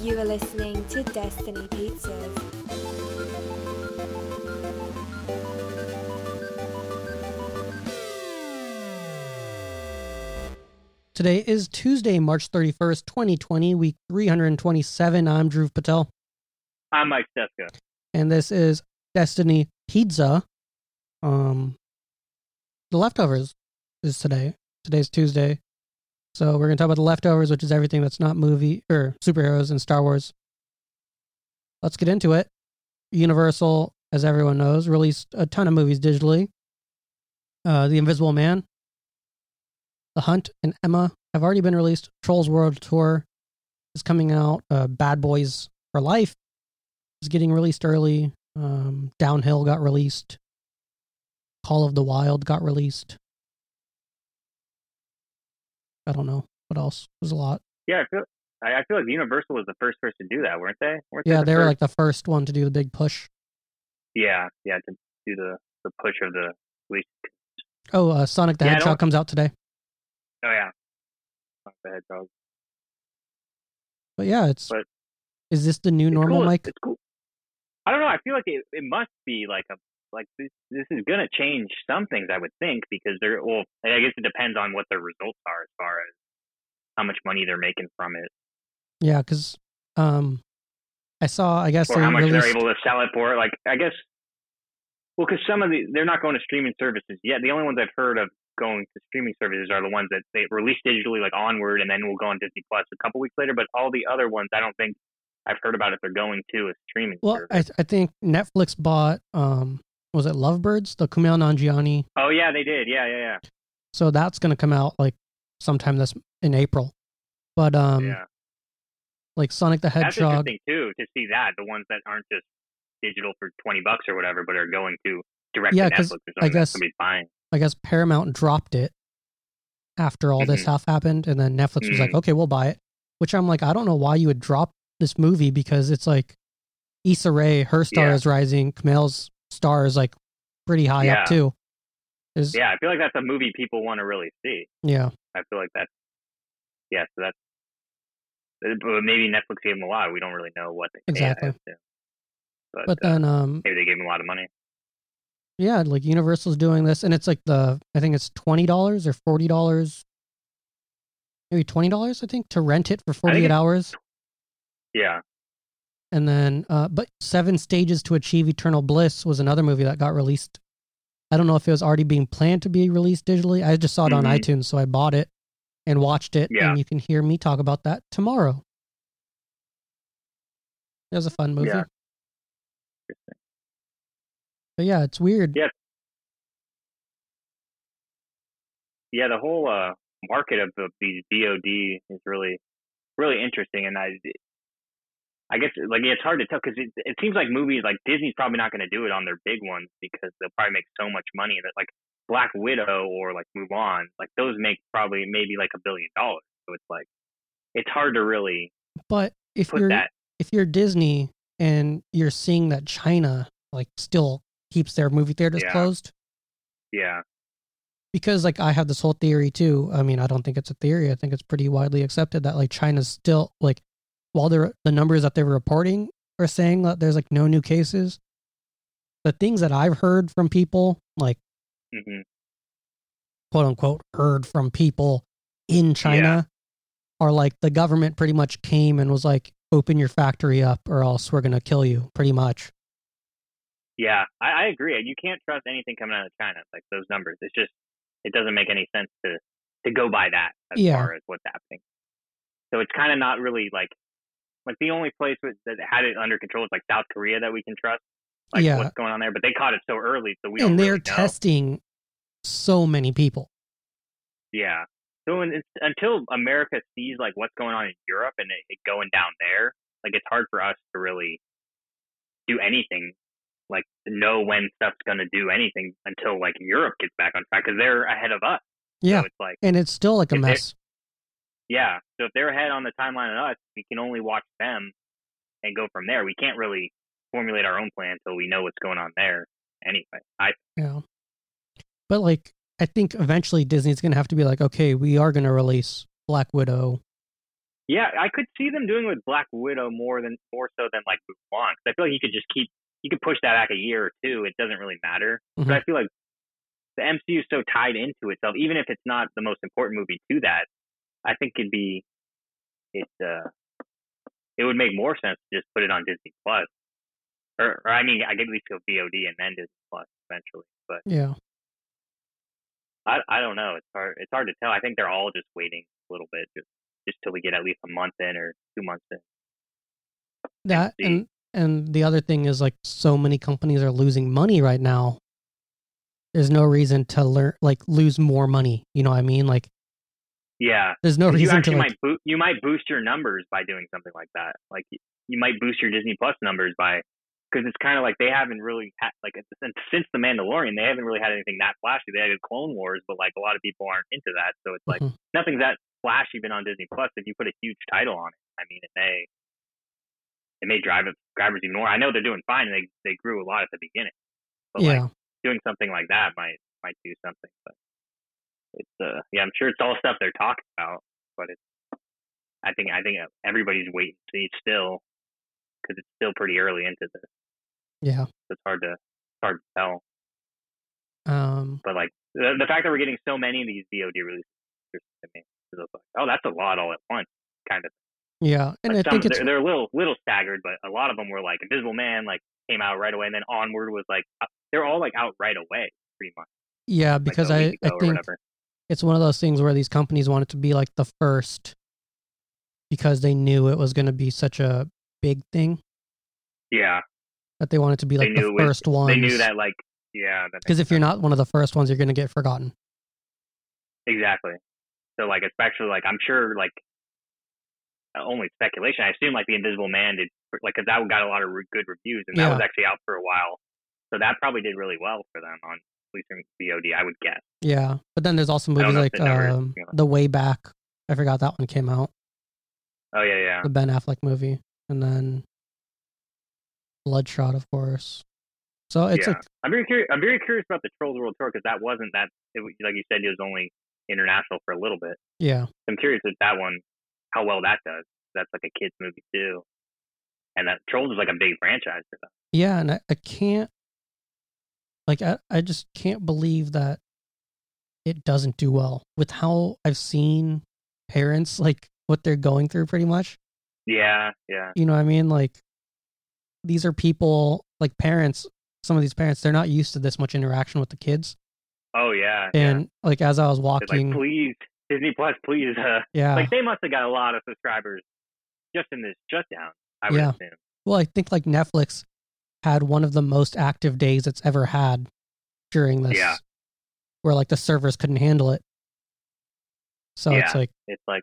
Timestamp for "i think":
107.80-108.10, 157.94-158.14, 162.22-162.48, 221.10-221.32, 292.80-293.14, 311.24-311.52, 324.70-324.96, 372.64-372.90, 372.92-373.18, 397.84-398.16, 480.98-481.32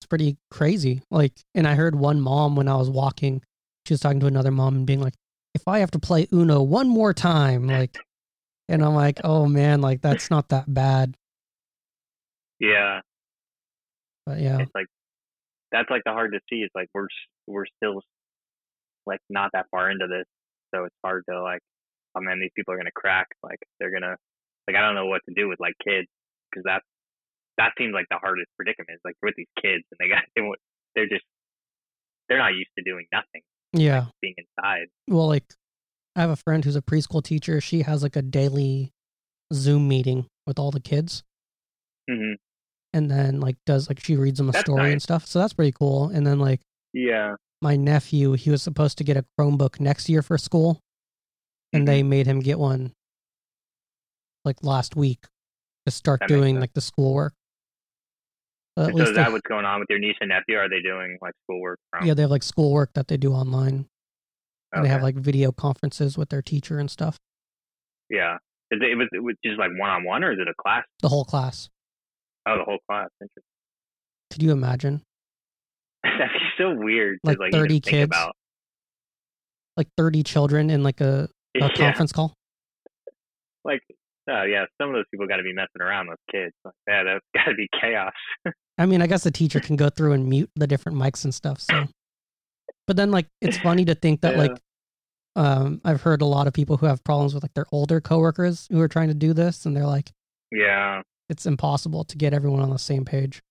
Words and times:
it's 0.00 0.06
pretty 0.06 0.36
crazy. 0.50 1.02
Like 1.10 1.32
and 1.54 1.66
I 1.66 1.74
heard 1.74 1.94
one 1.94 2.20
mom 2.20 2.56
when 2.56 2.68
I 2.68 2.76
was 2.76 2.90
walking, 2.90 3.42
she 3.86 3.94
was 3.94 4.00
talking 4.00 4.20
to 4.20 4.26
another 4.26 4.50
mom 4.50 4.76
and 4.76 4.86
being 4.86 5.00
like, 5.00 5.14
If 5.54 5.66
I 5.66 5.78
have 5.78 5.90
to 5.92 5.98
play 5.98 6.26
Uno 6.32 6.62
one 6.62 6.88
more 6.88 7.14
time, 7.14 7.66
like 7.66 7.96
and 8.68 8.84
I'm 8.84 8.94
like, 8.94 9.20
Oh 9.24 9.46
man, 9.46 9.80
like 9.80 10.02
that's 10.02 10.30
not 10.30 10.48
that 10.50 10.72
bad. 10.72 11.14
yeah, 12.60 13.00
But 14.26 14.40
yeah. 14.40 14.58
it's 14.60 14.70
like 14.74 14.86
that's 15.72 15.90
like 15.90 16.02
the 16.04 16.12
hard 16.12 16.32
to 16.32 16.40
see. 16.50 16.56
It's 16.56 16.74
like 16.74 16.88
we're 16.94 17.08
we're 17.46 17.66
still 17.76 18.02
like 19.08 19.20
not 19.28 19.50
that 19.54 19.66
far 19.70 19.90
into 19.90 20.06
this, 20.06 20.26
so 20.74 20.84
it's 20.84 20.96
hard 21.04 21.24
to 21.30 21.42
like. 21.42 21.60
Oh 22.16 22.20
man, 22.20 22.40
these 22.40 22.50
people 22.56 22.72
are 22.74 22.76
gonna 22.78 22.94
crack. 22.94 23.26
Like 23.42 23.58
they're 23.80 23.92
gonna 23.92 24.16
like 24.66 24.76
I 24.76 24.80
don't 24.80 24.94
know 24.94 25.06
what 25.06 25.22
to 25.28 25.34
do 25.34 25.48
with 25.48 25.60
like 25.60 25.74
kids 25.82 26.08
because 26.50 26.64
that 26.64 26.82
that 27.58 27.72
seems 27.78 27.92
like 27.92 28.06
the 28.10 28.18
hardest 28.18 28.48
predicament. 28.56 28.96
Is 28.96 29.00
like 29.04 29.16
with 29.22 29.34
these 29.36 29.50
kids 29.60 29.84
and 29.90 29.98
they 29.98 30.08
got 30.08 30.22
they, 30.36 30.42
they're 30.94 31.08
just 31.08 31.24
they're 32.28 32.38
not 32.38 32.54
used 32.54 32.70
to 32.78 32.84
doing 32.84 33.06
nothing, 33.12 33.42
Yeah. 33.72 34.06
being 34.20 34.34
inside. 34.36 34.86
Well, 35.08 35.26
like 35.28 35.44
I 36.16 36.20
have 36.22 36.30
a 36.30 36.36
friend 36.36 36.64
who's 36.64 36.76
a 36.76 36.82
preschool 36.82 37.22
teacher. 37.22 37.60
She 37.60 37.82
has 37.82 38.02
like 38.02 38.16
a 38.16 38.22
daily 38.22 38.92
Zoom 39.52 39.88
meeting 39.88 40.26
with 40.46 40.58
all 40.58 40.70
the 40.70 40.80
kids. 40.80 41.22
hmm 42.10 42.34
and 42.94 43.10
then 43.10 43.38
like 43.38 43.56
does 43.66 43.88
like 43.88 44.00
she 44.00 44.16
reads 44.16 44.38
them 44.38 44.48
a 44.48 44.52
That's 44.52 44.64
story 44.64 44.92
and 44.92 45.02
stuff. 45.02 45.26
So 45.26 45.38
that's 45.38 45.52
pretty 45.52 45.72
cool. 45.72 46.08
And 46.08 46.26
then 46.26 46.38
like 46.38 46.60
Yeah. 46.94 47.34
My 47.60 47.76
nephew, 47.76 48.32
he 48.32 48.50
was 48.50 48.62
supposed 48.62 48.98
to 48.98 49.04
get 49.04 49.16
a 49.16 49.24
Chromebook 49.38 49.80
next 49.80 50.08
year 50.08 50.22
for 50.22 50.38
school, 50.38 50.80
and 51.72 51.82
Mhm. 51.82 51.86
they 51.86 52.02
made 52.02 52.26
him 52.26 52.40
get 52.40 52.58
one 52.58 52.94
like 54.44 54.62
last 54.62 54.96
week 54.96 55.26
to 55.86 55.92
start 55.92 56.20
That 56.20 56.28
doing 56.28 56.58
like 56.60 56.72
the 56.72 56.80
schoolwork. 56.80 57.34
So 58.76 58.84
at 58.84 58.90
so 58.90 58.94
least 58.94 59.08
is 59.10 59.16
that 59.16 59.26
they, 59.26 59.32
what's 59.32 59.46
going 59.48 59.64
on 59.64 59.80
with 59.80 59.90
your 59.90 59.98
niece 59.98 60.16
and 60.20 60.28
nephew? 60.28 60.56
Are 60.56 60.68
they 60.68 60.80
doing 60.80 61.18
like 61.20 61.34
schoolwork 61.44 61.80
from? 61.90 62.06
yeah, 62.06 62.14
they 62.14 62.22
have 62.22 62.30
like 62.30 62.42
schoolwork 62.44 62.92
that 62.94 63.08
they 63.08 63.16
do 63.16 63.32
online. 63.32 63.88
And 64.72 64.84
They 64.84 64.88
have 64.88 65.02
like 65.02 65.16
video 65.16 65.50
conferences 65.50 66.18
with 66.18 66.28
their 66.28 66.42
teacher 66.42 66.78
and 66.78 66.90
stuff. 66.90 67.18
yeah. 68.10 68.36
Is 68.70 68.80
it, 68.82 68.90
it 68.90 68.94
was 68.96 69.08
it 69.12 69.20
was 69.20 69.34
just 69.42 69.58
like 69.58 69.70
one 69.78 69.88
on 69.88 70.04
one, 70.04 70.22
or 70.22 70.30
is 70.32 70.38
it 70.38 70.46
a 70.46 70.52
class? 70.54 70.84
The 71.00 71.08
whole 71.08 71.24
class. 71.24 71.70
Oh, 72.46 72.58
the 72.58 72.64
whole 72.64 72.78
class. 72.86 73.08
Interesting. 73.20 73.42
Could 74.30 74.42
you 74.42 74.52
imagine? 74.52 75.02
That'd 76.04 76.28
be 76.32 76.38
so 76.56 76.74
weird 76.74 77.18
to 77.24 77.30
Like 77.30 77.38
like, 77.38 77.52
30 77.52 77.74
even 77.74 77.82
think 77.82 77.84
kids? 77.84 78.04
about. 78.04 78.34
Like 79.76 79.88
thirty 79.96 80.22
children 80.24 80.70
in 80.70 80.82
like 80.82 81.00
a, 81.00 81.28
a 81.56 81.58
Yeah. 81.60 81.68
conference 81.68 82.10
call. 82.12 82.34
Like, 83.64 83.80
oh 84.28 84.42
yeah, 84.42 84.64
some 84.80 84.90
of 84.90 84.94
those 84.96 85.04
people 85.10 85.26
got 85.26 85.36
to 85.36 85.42
be 85.42 85.52
messing 85.52 85.80
around 85.80 86.08
with 86.08 86.18
kids. 86.30 86.52
Like, 86.64 86.74
yeah, 86.88 87.02
that's 87.04 87.24
got 87.34 87.50
to 87.50 87.54
be 87.54 87.68
chaos. 87.80 88.12
I 88.76 88.86
mean, 88.86 89.02
I 89.02 89.06
guess 89.06 89.22
the 89.24 89.30
teacher 89.30 89.60
can 89.60 89.76
go 89.76 89.88
through 89.88 90.12
and 90.12 90.28
mute 90.28 90.50
the 90.56 90.66
different 90.66 90.98
mics 90.98 91.24
and 91.24 91.34
stuff. 91.34 91.60
So, 91.60 91.86
but 92.86 92.96
then 92.96 93.10
like 93.10 93.26
it's 93.40 93.58
funny 93.58 93.84
to 93.84 93.94
think 93.94 94.20
that 94.22 94.32
Yeah. 94.32 94.38
like 94.38 94.58
um, 95.36 95.80
I've 95.84 96.02
heard 96.02 96.22
a 96.22 96.26
lot 96.26 96.48
of 96.48 96.52
people 96.52 96.76
who 96.78 96.86
have 96.86 97.04
problems 97.04 97.32
with 97.34 97.44
like 97.44 97.54
their 97.54 97.66
older 97.70 98.00
coworkers 98.00 98.66
who 98.72 98.80
are 98.80 98.88
trying 98.88 99.08
to 99.08 99.14
do 99.14 99.32
this, 99.32 99.64
and 99.66 99.76
they're 99.76 99.86
like, 99.86 100.10
yeah, 100.50 101.02
it's 101.28 101.46
impossible 101.46 102.02
to 102.04 102.16
get 102.16 102.32
everyone 102.34 102.60
on 102.60 102.70
the 102.70 102.78
same 102.80 103.04
page. 103.04 103.42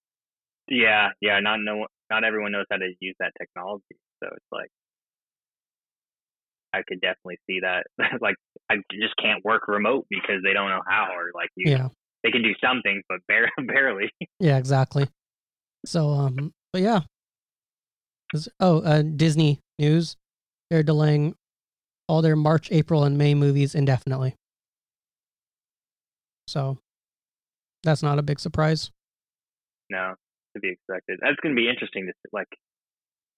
Yeah, 0.68 1.10
yeah. 1.22 1.39
Not 1.39 1.62
no, 1.62 1.88
not 2.10 2.24
everyone 2.24 2.52
knows 2.52 2.66
how 2.72 2.78
to 2.78 2.92
use 3.00 3.16
that 3.20 3.34
technology, 3.40 3.84
so 4.24 4.30
it's 4.32 4.46
like 4.52 4.70
I 6.74 6.82
could 6.88 7.02
definitely 7.02 7.38
see 7.48 7.62
that. 7.62 7.88
like 8.22 8.36
I 8.70 8.76
just 8.92 9.16
can't 9.22 9.44
work 9.46 9.68
remote 9.68 10.06
because 10.10 10.42
they 10.44 10.54
don't 10.54 10.70
know 10.70 10.82
how, 10.88 11.10
or 11.16 11.32
like 11.34 11.50
you, 11.56 11.72
Yeah. 11.72 11.88
they 12.24 12.32
can 12.32 12.44
do 12.44 12.54
some 12.64 12.82
things, 12.82 13.04
but 13.10 13.20
bare, 13.28 13.50
barely. 13.68 14.12
Yeah, 14.40 14.58
exactly. 14.58 15.08
So, 15.86 16.10
um, 16.10 16.54
but 16.74 16.82
yeah. 16.82 17.02
Oh, 18.60 18.82
uh, 18.82 19.02
Disney 19.04 19.60
news. 19.80 20.18
They're 20.70 20.84
delaying 20.84 21.34
all 22.10 22.22
their 22.22 22.36
March, 22.36 22.70
April, 22.72 23.06
and 23.06 23.18
May 23.18 23.34
movies 23.34 23.74
indefinitely. 23.74 24.36
So, 26.48 26.78
that's 27.84 28.04
not 28.04 28.20
a 28.20 28.22
big 28.22 28.40
surprise. 28.40 28.92
no, 29.90 30.16
to 30.58 30.62
be 30.66 30.70
expected. 30.74 31.20
That's 31.22 31.38
going 31.42 31.56
to 31.56 31.60
be 31.60 31.70
interesting 31.70 32.06
to 32.08 32.14
see, 32.14 32.30
like, 32.34 32.50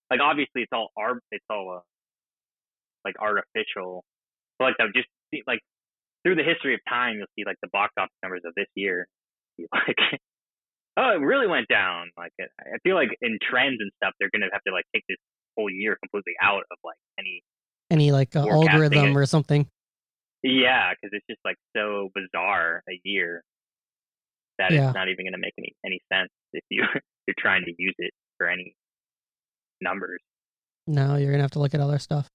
like 0.10 0.20
obviously 0.22 0.64
it's 0.64 0.74
all 0.74 0.90
art, 0.98 1.22
it's 1.32 1.46
all 1.50 1.78
uh, 1.78 1.86
like 3.06 3.16
artificial, 3.20 4.04
but 4.58 4.66
like 4.66 4.76
that 4.80 4.88
just 4.96 5.08
see, 5.34 5.44
like 5.48 5.60
through 6.26 6.36
the 6.36 6.44
history 6.44 6.74
of 6.74 6.82
time, 6.90 7.18
you'll 7.18 7.32
see 7.38 7.44
like 7.46 7.58
the 7.62 7.70
box 7.72 7.94
office 7.98 8.16
numbers 8.24 8.42
of 8.46 8.54
this 8.56 8.68
year, 8.76 9.08
like, 9.74 9.98
oh, 10.98 11.12
it 11.16 11.22
really 11.22 11.48
went 11.48 11.68
down. 11.68 12.10
Like 12.18 12.32
I 12.40 12.78
feel 12.84 12.96
like 12.96 13.10
in 13.22 13.38
trends 13.42 13.78
and 13.80 13.92
stuff, 14.02 14.14
they're 14.20 14.32
going 14.32 14.42
to 14.44 14.50
have 14.52 14.64
to 14.68 14.74
like 14.74 14.86
take 14.94 15.04
this 15.08 15.18
whole 15.58 15.70
year 15.70 15.98
completely 16.02 16.34
out 16.42 16.64
of 16.72 16.78
like 16.84 16.98
any 17.20 17.42
Any 17.92 18.12
like 18.12 18.36
uh, 18.36 18.48
algorithm 18.48 19.18
or 19.18 19.26
something. 19.26 19.68
yeah, 20.44 20.92
because 20.92 21.12
it's 21.14 21.26
just 21.30 21.42
like 21.46 21.58
so 21.76 22.10
bizarre 22.16 22.84
a 22.90 23.00
year 23.04 23.44
that 24.58 24.72
Yeah. 24.72 24.88
it's 24.88 24.96
not 24.96 25.08
even 25.10 25.26
going 25.26 25.34
to 25.34 25.40
make 25.40 25.54
any 25.58 25.74
any 25.86 26.00
sense 26.12 26.30
if 26.54 26.64
you 26.70 26.84
you're 27.28 27.36
trying 27.38 27.64
to 27.66 27.74
use 27.78 27.96
it 27.98 28.12
for 28.38 28.48
any 28.48 28.76
numbers. 29.82 30.20
No, 30.88 31.16
you're 31.16 31.32
gonna 31.32 31.44
have 31.44 31.52
to 31.52 31.60
look 31.60 31.74
at 31.74 31.80
other 31.80 32.00
stuff. 32.00 32.28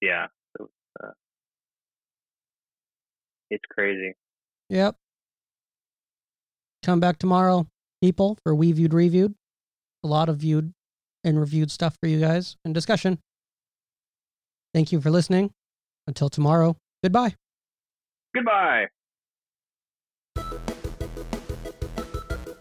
Yeah. 0.00 0.26
So 0.56 0.68
uh, 1.02 1.10
it's 3.50 3.64
crazy. 3.70 4.14
Yep. 4.68 4.96
Come 6.84 7.00
back 7.00 7.18
tomorrow, 7.18 7.66
people, 8.00 8.38
for 8.42 8.54
We 8.54 8.72
Viewed 8.72 8.94
Reviewed. 8.94 9.34
A 10.04 10.06
lot 10.06 10.28
of 10.28 10.36
viewed 10.36 10.72
and 11.24 11.40
reviewed 11.40 11.70
stuff 11.70 11.96
for 12.00 12.08
you 12.08 12.20
guys 12.20 12.56
and 12.64 12.72
discussion. 12.72 13.18
Thank 14.72 14.92
you 14.92 15.00
for 15.00 15.10
listening. 15.10 15.50
Until 16.06 16.28
tomorrow, 16.28 16.76
goodbye. 17.02 17.34
Goodbye. 18.34 18.86